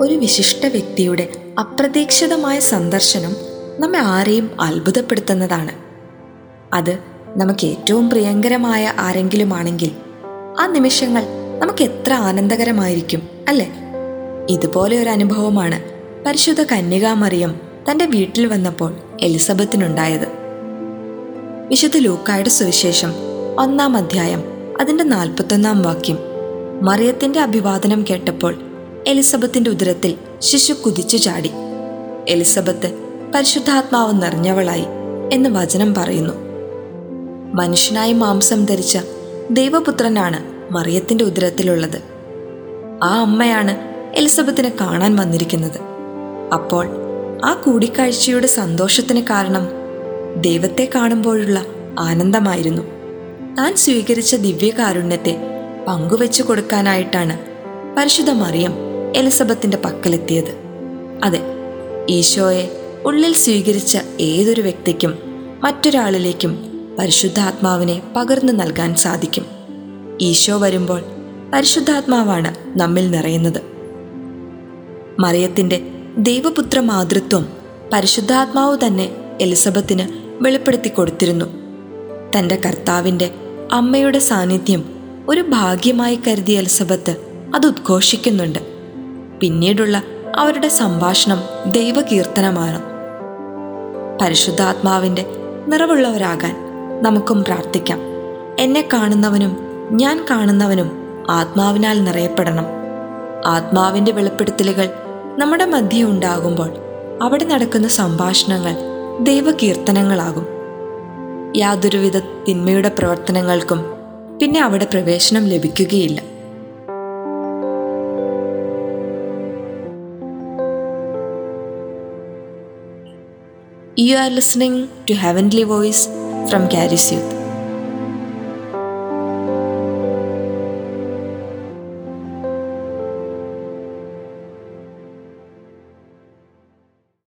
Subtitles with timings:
[0.00, 3.36] ഒരു വിശിഷ്ട വ്യക്തിയുടെ അപ്രതീക്ഷിതമായ സന്ദർശനം
[3.78, 5.70] നമ്മെ ആരെയും അത്ഭുതപ്പെടുത്തുന്നതാണ്.
[6.74, 6.98] അത്
[7.36, 9.90] നമുക്ക് ഏറ്റവും പ്രിയങ്കരമായ ആരെങ്കിലുമാണെങ്കിൽ
[10.60, 11.22] ആ നിമിഷങ്ങൾ
[11.58, 13.72] നമുക്ക് എത്ര ആനന്ദകരമായിരിക്കും അല്ലേ?
[14.50, 15.82] ഇതുപോലെ ഒരു അനുഭവമാണ്
[16.26, 20.26] പരിശുദ്ധ കന്യകാമറിയം തന്റെ വീട്ടിൽ വന്നപ്പോൾ എലിസബത്തിനുണ്ടായത്.
[21.68, 23.12] വിശുദ്ധ ലൂക്കായുടെ സുവിശേഷം
[23.58, 24.44] ഒന്നാം അധ്യായം
[24.80, 26.18] അതിന്റെ നാൽപ്പത്തൊന്നാം വാക്യം.
[26.82, 28.71] മറിയത്തിന്റെ അഭിവാദനം കേട്ടപ്പോൾ
[29.06, 31.50] എലിസബത്തിന്റെ ഉദരത്തിൽ ശിശു കുതിച്ചു ചാടി.
[32.28, 32.98] എലിസബത്ത്
[33.34, 34.84] പരിശുദ്ധാത്മാവ് നിറഞ്ഞവളായി
[35.32, 36.34] എന്ന് വചനം പറയുന്നു.
[37.54, 38.98] മനുഷ്യനായി മാംസം ധരിച്ച
[39.50, 42.02] ദൈവപുത്രനാണ് മറിയത്തിന്റെ ഉദരത്തിലുള്ളത്.
[43.02, 43.76] ആ അമ്മയാണ്
[44.14, 45.80] എലിസബത്തിനെ കാണാൻ വന്നിരിക്കുന്നത്.
[46.54, 46.88] അപ്പോൾ
[47.44, 49.68] ആ കൂടിക്കാഴ്ചയുടെ സന്തോഷത്തിന് കാരണം
[50.36, 51.66] ദൈവത്തെ കാണുമ്പോഴുള്ള
[51.98, 52.82] ആനന്ദമായിരുന്നു.
[53.58, 55.46] താൻ സ്വീകരിച്ച ദിവ്യകാരുണ്യത്തെ
[55.88, 57.38] പങ്കുവെച്ചു കൊടുക്കാനായിട്ടാണ്
[57.96, 60.58] പരിശുദ്ധ മറിയം എലിസബത്തിന്റെ പക്കലെത്തിയത്.
[61.24, 61.40] അതെ
[62.10, 65.18] ഈശോയെ ഉള്ളിൽ സ്വീകരിച്ച ഏതൊരു വ്യക്തിക്കും
[65.64, 66.58] മറ്റൊരാളിലേക്കും
[66.98, 69.46] പരിശുദ്ധാത്മാവിനെ പകർന്നു നൽകാൻ സാധിക്കും.
[70.20, 71.02] ഈശോ വരുമ്പോൾ
[71.54, 73.62] പരിശുദ്ധാത്മാവാണ് നമ്മിൽ നിറയുന്നത്.
[75.18, 77.48] മറിയത്തിന്റെ ദൈവപുത്ര മാതൃത്വം
[77.92, 80.08] പരിശുദ്ധാത്മാവ് തന്നെ എലിസബത്തിന്
[80.42, 81.46] വെളിപ്പെടുത്തി കൊടുത്തിരുന്നു.
[82.38, 83.30] തന്റെ കർത്താവിന്റെ
[83.72, 84.84] അമ്മയുടെ സാന്നിധ്യം
[85.28, 87.16] ഒരു ഭാഗ്യമായി കരുതിയ എലിസബത്ത്
[87.54, 88.71] അത് ഉദ്ഘോഷിക്കുന്നുണ്ട്.
[89.42, 90.02] പിന്നീടുള്ള
[90.36, 92.82] അവരുടെ സംഭാഷണം ദൈവകീർത്തനമാണ്.
[94.20, 95.26] പരിശുദ്ധാത്മാവിന്റെ
[95.68, 96.56] നിറവുള്ളവരാകാൻ
[97.02, 98.00] നമുക്കും പ്രാർത്ഥിക്കാം.
[98.58, 99.56] എന്നെ കാണുന്നവനും
[99.92, 100.90] ഞാൻ കാണുന്നവനും
[101.30, 102.66] ആത്മാവിനാൽ നിറയപ്പെടണം.
[103.46, 104.90] ആത്മാവിന്റെ വെളിപ്പെടുത്തലുകൾ
[105.38, 106.70] നമ്മുടെ മധ്യ ഉണ്ടാകുമ്പോൾ
[107.22, 108.76] അവിടെ നടക്കുന്ന സംഭാഷണങ്ങൾ
[109.20, 110.46] ദൈവകീർത്തനങ്ങളാകും.
[111.56, 113.84] യാതൊരുവിധ തിന്മയുടെ പ്രവർത്തനങ്ങൾക്കും
[114.42, 116.22] പിന്നെ അവിടെ പ്രവേശനം ലഭിക്കുകയില്ല.
[123.94, 126.06] You are listening to Heavenly Voice
[126.50, 127.41] from Caris Youth.